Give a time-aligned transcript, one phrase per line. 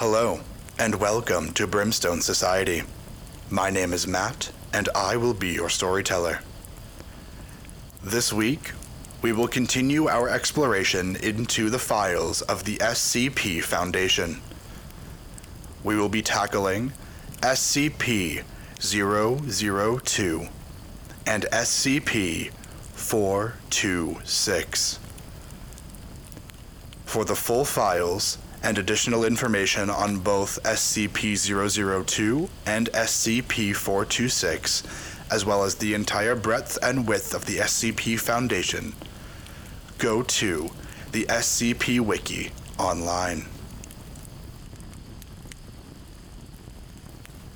[0.00, 0.40] Hello,
[0.78, 2.84] and welcome to Brimstone Society.
[3.50, 6.40] My name is Matt, and I will be your storyteller.
[8.02, 8.72] This week,
[9.20, 14.40] we will continue our exploration into the files of the SCP Foundation.
[15.84, 16.94] We will be tackling
[17.42, 18.42] SCP
[18.78, 20.48] 002
[21.26, 22.50] and SCP
[22.94, 24.98] 426.
[27.04, 31.36] For the full files and additional information on both SCP
[32.06, 34.82] 002 and SCP 426,
[35.30, 38.94] as well as the entire breadth and width of the SCP Foundation,
[39.98, 40.70] go to
[41.12, 43.46] the SCP Wiki online.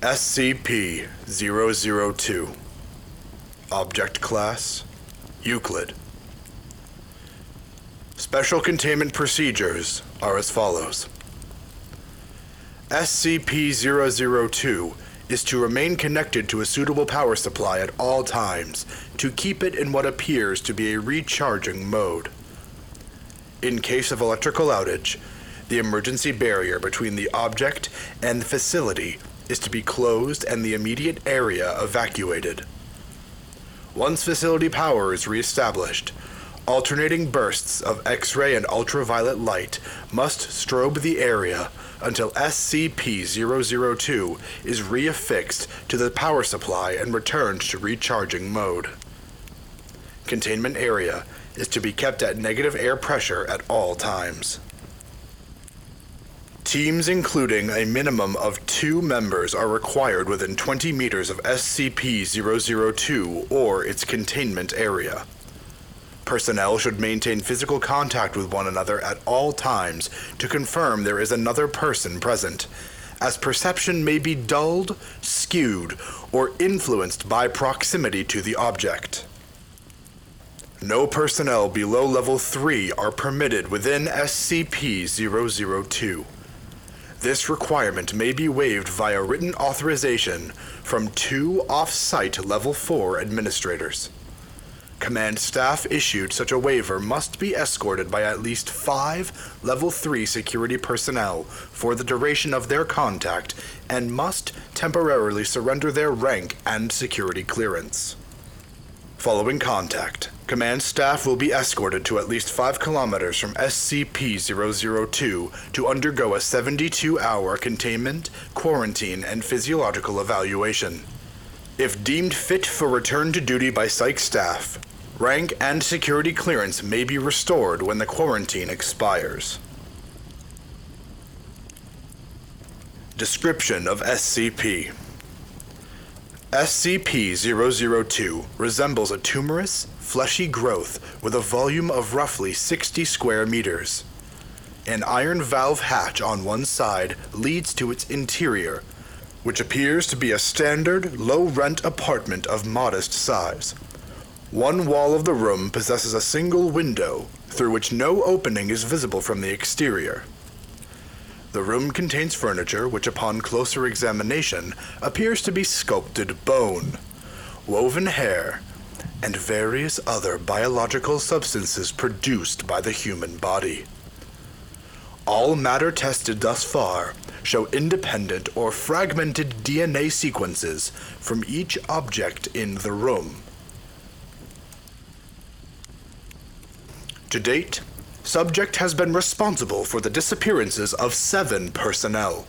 [0.00, 2.48] SCP 002
[3.72, 4.84] Object Class
[5.42, 5.94] Euclid.
[8.16, 11.06] Special containment procedures are as follows
[12.88, 13.72] SCP
[14.50, 14.94] 002
[15.28, 18.86] is to remain connected to a suitable power supply at all times
[19.18, 22.28] to keep it in what appears to be a recharging mode.
[23.62, 25.18] In case of electrical outage,
[25.68, 27.88] the emergency barrier between the object
[28.22, 32.64] and the facility is to be closed and the immediate area evacuated.
[33.94, 36.12] Once facility power is reestablished,
[36.66, 39.78] alternating bursts of X ray and ultraviolet light
[40.12, 41.70] must strobe the area
[42.00, 48.88] until SCP 002 is reaffixed to the power supply and returned to recharging mode.
[50.26, 51.24] Containment area
[51.56, 54.58] is to be kept at negative air pressure at all times.
[56.64, 63.46] Teams including a minimum of two members are required within 20 meters of SCP 002
[63.50, 65.24] or its containment area.
[66.24, 70.08] Personnel should maintain physical contact with one another at all times
[70.38, 72.66] to confirm there is another person present,
[73.20, 75.98] as perception may be dulled, skewed,
[76.32, 79.26] or influenced by proximity to the object.
[80.82, 86.24] No personnel below level 3 are permitted within SCP 002.
[87.20, 90.50] This requirement may be waived via written authorization
[90.82, 94.10] from two off site level 4 administrators.
[95.04, 100.24] Command staff issued such a waiver must be escorted by at least five level 3
[100.24, 103.54] security personnel for the duration of their contact
[103.86, 108.16] and must temporarily surrender their rank and security clearance.
[109.18, 115.52] Following contact, command staff will be escorted to at least 5 kilometers from SCP 002
[115.74, 121.02] to undergo a 72 hour containment, quarantine, and physiological evaluation.
[121.76, 124.78] If deemed fit for return to duty by psych staff,
[125.18, 129.58] rank and security clearance may be restored when the quarantine expires.
[133.16, 134.92] Description of SCP
[136.50, 144.04] SCP 002 resembles a tumorous, fleshy growth with a volume of roughly 60 square meters.
[144.86, 148.82] An iron valve hatch on one side leads to its interior,
[149.42, 153.74] which appears to be a standard, low rent apartment of modest size.
[154.50, 159.20] One wall of the room possesses a single window through which no opening is visible
[159.20, 160.24] from the exterior.
[161.52, 166.98] The room contains furniture which, upon closer examination, appears to be sculpted bone,
[167.66, 168.60] woven hair,
[169.22, 173.84] and various other biological substances produced by the human body.
[175.26, 180.90] All matter tested thus far show independent or fragmented DNA sequences
[181.20, 183.36] from each object in the room.
[187.34, 187.80] To date,
[188.22, 192.46] Subject has been responsible for the disappearances of seven personnel.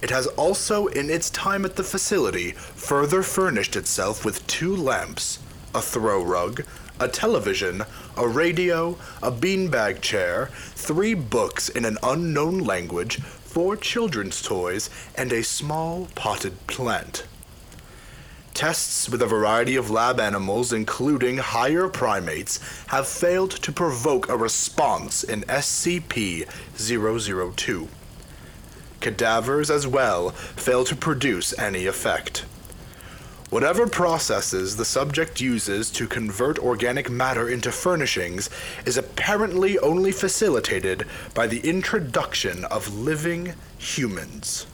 [0.00, 5.40] It has also, in its time at the facility, further furnished itself with two lamps,
[5.74, 6.64] a throw rug,
[7.00, 7.82] a television,
[8.16, 10.46] a radio, a beanbag chair,
[10.76, 17.26] three books in an unknown language, four children's toys, and a small potted plant.
[18.54, 24.36] Tests with a variety of lab animals, including higher primates, have failed to provoke a
[24.36, 26.46] response in SCP
[26.76, 27.88] 002.
[29.00, 32.44] Cadavers, as well, fail to produce any effect.
[33.50, 38.50] Whatever processes the subject uses to convert organic matter into furnishings
[38.86, 44.66] is apparently only facilitated by the introduction of living humans.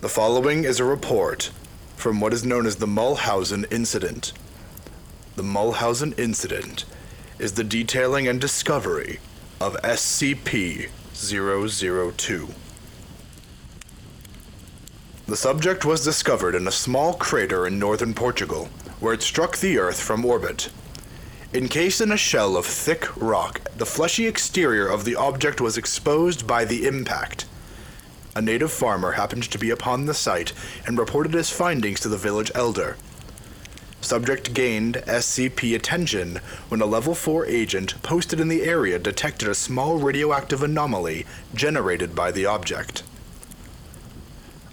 [0.00, 1.50] The following is a report
[1.96, 4.32] from what is known as the Mulhausen Incident.
[5.34, 6.84] The Mulhausen Incident
[7.40, 9.18] is the detailing and discovery
[9.60, 12.48] of SCP 002.
[15.26, 18.68] The subject was discovered in a small crater in northern Portugal,
[19.00, 20.70] where it struck the Earth from orbit.
[21.52, 26.46] Encased in a shell of thick rock, the fleshy exterior of the object was exposed
[26.46, 27.46] by the impact.
[28.38, 30.52] A native farmer happened to be upon the site
[30.86, 32.96] and reported his findings to the village elder.
[34.00, 36.38] Subject gained SCP attention
[36.68, 42.14] when a level 4 agent posted in the area detected a small radioactive anomaly generated
[42.14, 43.02] by the object.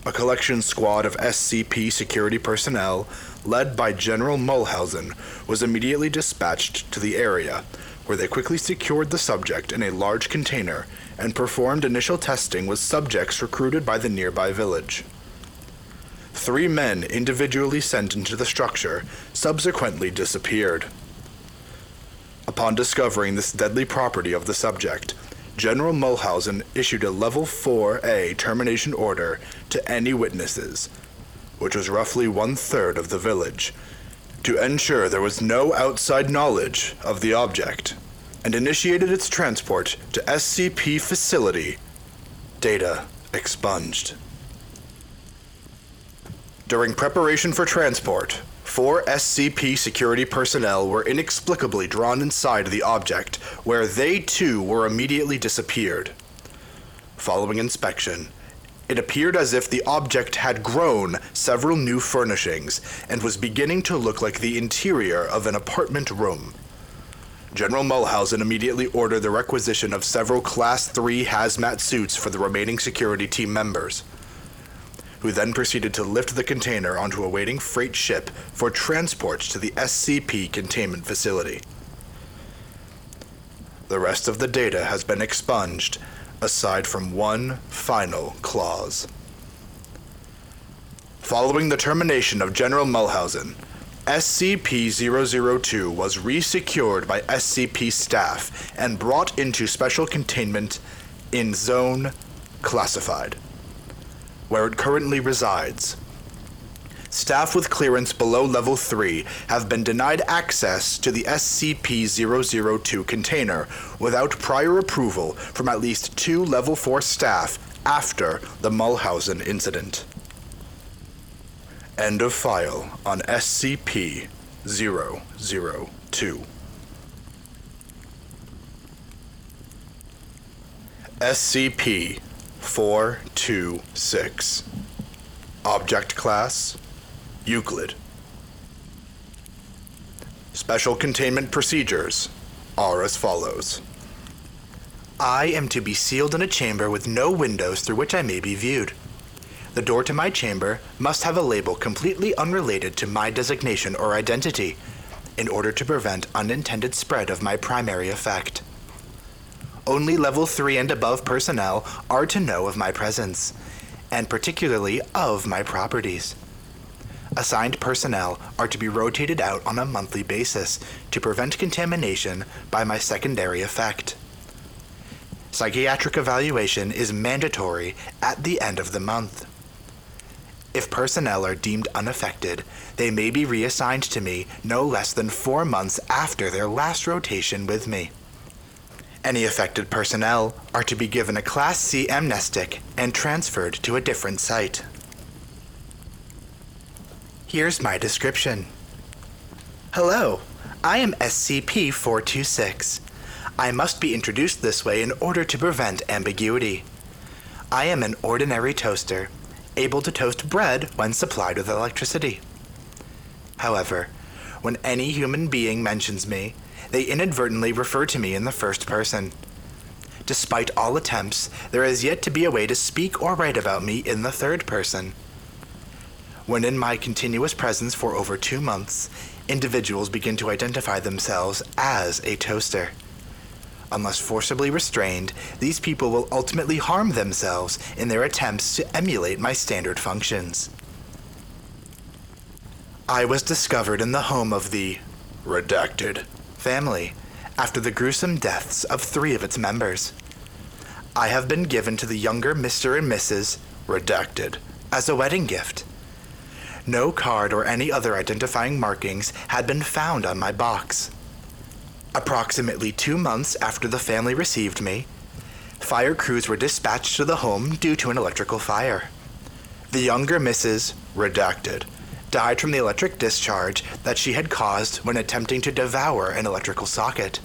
[0.05, 3.07] A collection squad of SCP security personnel,
[3.43, 5.15] led by General Mulhausen,
[5.47, 7.63] was immediately dispatched to the area,
[8.05, 10.85] where they quickly secured the subject in a large container
[11.17, 15.03] and performed initial testing with subjects recruited by the nearby village.
[16.33, 19.03] Three men individually sent into the structure
[19.33, 20.85] subsequently disappeared.
[22.47, 25.15] Upon discovering this deadly property of the subject,
[25.57, 30.89] General Mulhausen issued a Level 4A termination order to any witnesses,
[31.57, 33.73] which was roughly one third of the village,
[34.45, 37.95] to ensure there was no outside knowledge of the object,
[38.43, 41.77] and initiated its transport to SCP facility.
[42.61, 44.13] Data expunged.
[46.67, 48.41] During preparation for transport,
[48.75, 55.37] Four SCP security personnel were inexplicably drawn inside the object, where they too were immediately
[55.37, 56.11] disappeared.
[57.15, 58.27] Following inspection,
[58.87, 63.97] it appeared as if the object had grown several new furnishings and was beginning to
[63.97, 66.53] look like the interior of an apartment room.
[67.53, 72.77] General Mulhausen immediately ordered the requisition of several Class 3 hazmat suits for the remaining
[72.77, 74.03] security team members
[75.25, 79.57] who then proceeded to lift the container onto a waiting freight ship for transport to
[79.57, 81.61] the SCP containment facility.
[83.87, 85.97] The rest of the data has been expunged,
[86.41, 89.07] aside from one final clause.
[91.19, 93.55] Following the termination of General Mulhausen,
[94.05, 94.91] SCP
[95.61, 100.79] 002 was resecured by SCP staff and brought into special containment
[101.31, 102.11] in Zone
[102.61, 103.35] Classified
[104.49, 105.97] where it currently resides.
[107.15, 113.69] Staff with clearance below level 3 have been denied access to the SCP 002 container
[113.99, 120.03] without prior approval from at least two level 4 staff after the Mulhausen incident.
[121.97, 124.27] End of file on SCP
[124.65, 126.43] 002.
[131.21, 132.19] SCP
[132.59, 134.63] 426.
[135.63, 136.77] Object Class
[137.45, 137.93] Euclid.
[140.53, 142.27] Special containment procedures
[142.75, 143.81] are as follows.
[145.19, 148.39] I am to be sealed in a chamber with no windows through which I may
[148.39, 148.93] be viewed.
[149.75, 154.15] The door to my chamber must have a label completely unrelated to my designation or
[154.15, 154.75] identity
[155.37, 158.63] in order to prevent unintended spread of my primary effect.
[159.85, 163.53] Only level 3 and above personnel are to know of my presence,
[164.09, 166.35] and particularly of my properties.
[167.37, 170.79] Assigned personnel are to be rotated out on a monthly basis
[171.11, 174.15] to prevent contamination by my secondary effect.
[175.51, 179.45] Psychiatric evaluation is mandatory at the end of the month.
[180.73, 182.63] If personnel are deemed unaffected,
[182.97, 187.67] they may be reassigned to me no less than four months after their last rotation
[187.67, 188.11] with me.
[189.23, 194.01] Any affected personnel are to be given a Class C amnestic and transferred to a
[194.01, 194.83] different site.
[197.47, 198.65] Here's my description.
[199.93, 200.41] Hello,
[200.83, 203.01] I am SCP 426.
[203.59, 206.83] I must be introduced this way in order to prevent ambiguity.
[207.71, 209.29] I am an ordinary toaster,
[209.77, 212.41] able to toast bread when supplied with electricity.
[213.57, 214.07] However,
[214.63, 216.55] when any human being mentions me,
[216.89, 219.31] they inadvertently refer to me in the first person.
[220.25, 223.83] Despite all attempts, there has yet to be a way to speak or write about
[223.83, 225.13] me in the third person.
[226.47, 229.09] When in my continuous presence for over two months,
[229.47, 232.91] individuals begin to identify themselves as a toaster.
[233.91, 239.53] Unless forcibly restrained, these people will ultimately harm themselves in their attempts to emulate my
[239.53, 240.69] standard functions.
[243.09, 244.99] I was discovered in the home of the
[245.45, 246.25] redacted
[246.57, 247.13] family
[247.57, 250.13] after the gruesome deaths of three of its members.
[251.15, 252.97] I have been given to the younger Mr.
[252.97, 253.57] and Mrs.
[253.87, 254.57] Redacted
[254.91, 255.85] as a wedding gift.
[256.87, 261.09] No card or any other identifying markings had been found on my box.
[262.13, 265.07] Approximately two months after the family received me,
[265.79, 269.09] fire crews were dispatched to the home due to an electrical fire.
[269.91, 270.93] The younger Mrs.
[271.15, 271.83] Redacted
[272.29, 276.85] died from the electric discharge that she had caused when attempting to devour an electrical
[276.85, 277.39] socket.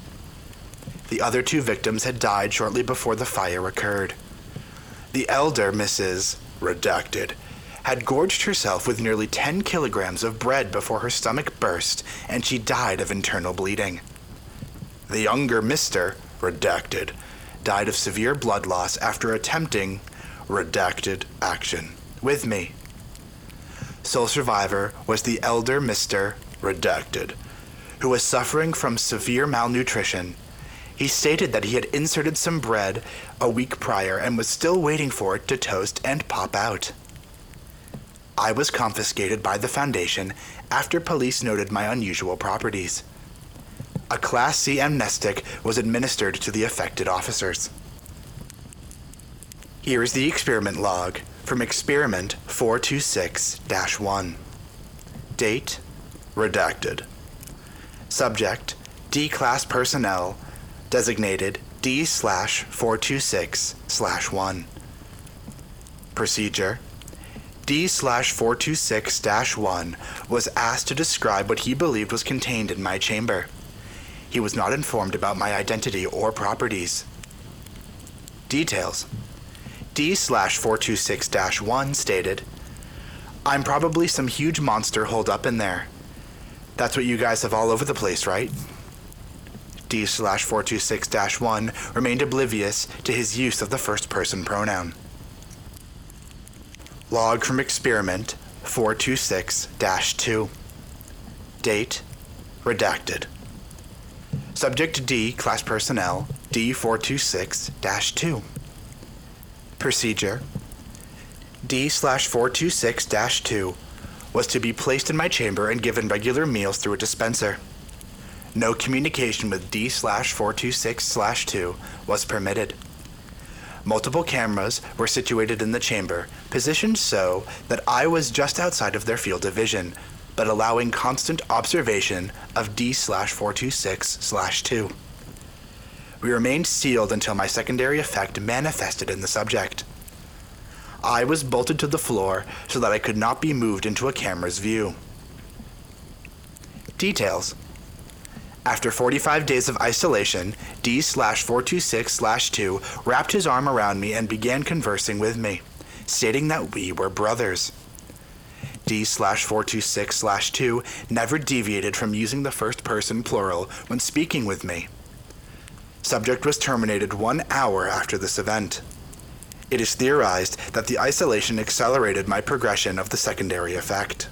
[1.09, 4.15] The other two victims had died shortly before the fire occurred.
[5.13, 6.37] The elder Mrs.
[6.61, 7.33] Redacted
[7.85, 12.59] had gorged herself with nearly 10 kilograms of bread before her stomach burst and she
[12.59, 14.01] died of internal bleeding.
[15.09, 16.15] The younger Mr.
[16.41, 17.11] Redacted
[17.65, 20.01] died of severe blood loss after attempting
[20.49, 21.91] redacted action
[22.23, 22.73] with me.
[24.03, 26.35] Sole survivor was the elder Mr.
[26.63, 27.33] Redacted,
[28.01, 30.35] who was suffering from severe malnutrition.
[30.97, 33.03] He stated that he had inserted some bread
[33.41, 36.93] a week prior and was still waiting for it to toast and pop out.
[38.41, 40.33] I was confiscated by the Foundation
[40.71, 43.03] after police noted my unusual properties.
[44.11, 47.69] A Class C amnestic was administered to the affected officers.
[49.83, 53.61] Here is the experiment log from Experiment 426
[54.01, 54.37] 1.
[55.37, 55.79] Date
[56.35, 57.05] Redacted.
[58.09, 58.75] Subject
[59.11, 60.39] D Class Personnel
[60.89, 64.65] designated D slash 426 slash 1.
[66.15, 66.79] Procedure
[67.71, 69.97] D slash 426 1
[70.29, 73.47] was asked to describe what he believed was contained in my chamber.
[74.29, 77.05] He was not informed about my identity or properties.
[78.49, 79.07] Details
[79.95, 82.43] D slash 426 1 stated,
[83.47, 85.87] I'm probably some huge monster holed up in there.
[86.77, 88.51] That's what you guys have all over the place, right?
[89.89, 94.93] D slash 426 1 remained oblivious to his use of the first person pronoun.
[97.13, 99.67] Log from experiment 426
[100.17, 100.49] 2.
[101.61, 102.03] Date
[102.63, 103.25] redacted.
[104.55, 108.43] Subject D, class personnel, D426 2.
[109.81, 110.41] Procedure
[111.67, 113.75] D slash 426 2
[114.33, 117.59] was to be placed in my chamber and given regular meals through a dispenser.
[118.55, 121.75] No communication with D slash 426 2
[122.07, 122.75] was permitted.
[123.85, 129.07] Multiple cameras were situated in the chamber, positioned so that I was just outside of
[129.07, 129.95] their field of vision,
[130.37, 134.33] but allowing constant observation of D 426
[134.63, 134.91] 2.
[136.21, 139.85] We remained sealed until my secondary effect manifested in the subject.
[141.03, 144.13] I was bolted to the floor so that I could not be moved into a
[144.13, 144.95] camera's view.
[146.99, 147.55] Details
[148.67, 154.63] after 45 days of isolation, D 426 2 wrapped his arm around me and began
[154.65, 155.63] conversing with me,
[156.07, 157.73] stating that we were brothers.
[158.85, 164.89] D 426 2 never deviated from using the first person plural when speaking with me.
[166.03, 168.83] Subject was terminated one hour after this event.
[169.71, 174.29] It is theorized that the isolation accelerated my progression of the secondary effect.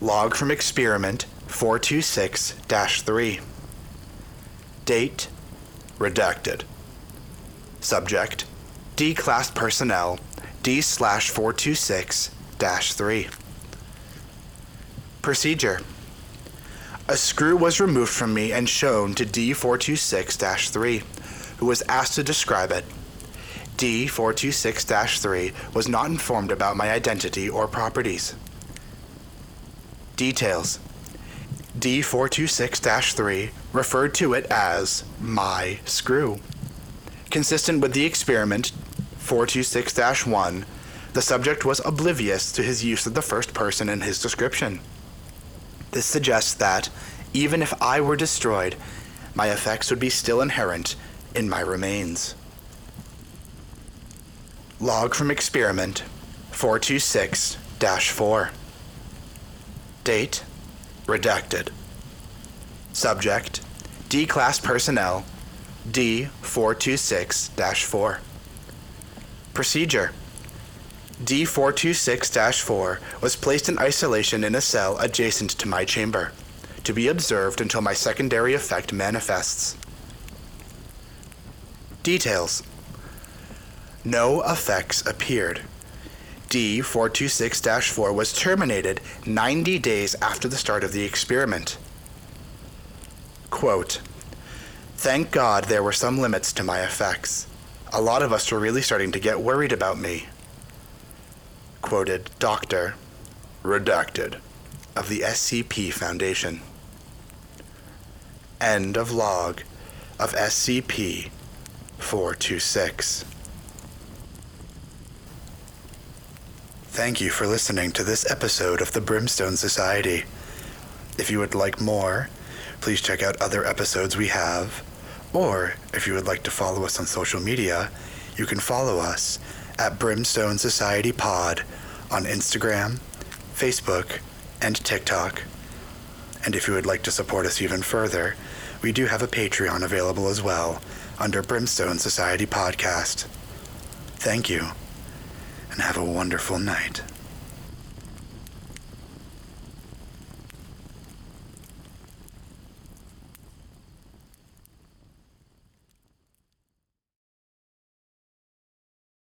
[0.00, 3.40] Log from experiment 426 3.
[4.84, 5.28] Date
[5.98, 6.62] Redacted.
[7.80, 8.44] Subject
[8.96, 10.18] D Class Personnel
[10.62, 13.28] D 426 3.
[15.22, 15.80] Procedure
[17.08, 20.36] A screw was removed from me and shown to D 426
[20.70, 21.02] 3,
[21.58, 22.84] who was asked to describe it.
[23.76, 28.34] D 426 3 was not informed about my identity or properties.
[30.16, 30.78] Details
[31.78, 36.40] D426 3 referred to it as my screw.
[37.30, 38.72] Consistent with the experiment
[39.18, 40.64] 426 1,
[41.12, 44.80] the subject was oblivious to his use of the first person in his description.
[45.90, 46.88] This suggests that,
[47.32, 48.76] even if I were destroyed,
[49.34, 50.96] my effects would be still inherent
[51.34, 52.34] in my remains.
[54.80, 56.00] Log from experiment
[56.52, 58.50] 426 4.
[60.04, 60.44] Date
[61.06, 61.68] Redacted.
[62.92, 63.60] Subject
[64.08, 65.24] D Class Personnel
[65.88, 68.20] D426 4.
[69.54, 70.12] Procedure
[71.22, 76.32] D426 4 was placed in isolation in a cell adjacent to my chamber,
[76.84, 79.76] to be observed until my secondary effect manifests.
[82.02, 82.62] Details
[84.04, 85.62] No effects appeared.
[86.48, 91.76] D426 4 was terminated 90 days after the start of the experiment.
[93.50, 94.00] Quote,
[94.96, 97.46] Thank God there were some limits to my effects.
[97.92, 100.28] A lot of us were really starting to get worried about me.
[101.82, 102.94] Quoted Dr.
[103.62, 104.40] Redacted
[104.96, 106.60] of the SCP Foundation.
[108.60, 109.62] End of log
[110.18, 111.30] of SCP
[111.98, 113.24] 426.
[116.96, 120.24] Thank you for listening to this episode of the Brimstone Society.
[121.18, 122.30] If you would like more,
[122.80, 124.82] please check out other episodes we have.
[125.34, 127.90] Or if you would like to follow us on social media,
[128.38, 129.38] you can follow us
[129.78, 131.64] at Brimstone Society Pod
[132.10, 132.98] on Instagram,
[133.54, 134.20] Facebook,
[134.62, 135.42] and TikTok.
[136.46, 138.36] And if you would like to support us even further,
[138.80, 140.80] we do have a Patreon available as well
[141.18, 143.26] under Brimstone Society Podcast.
[144.16, 144.68] Thank you,
[145.76, 147.02] and have a wonderful night.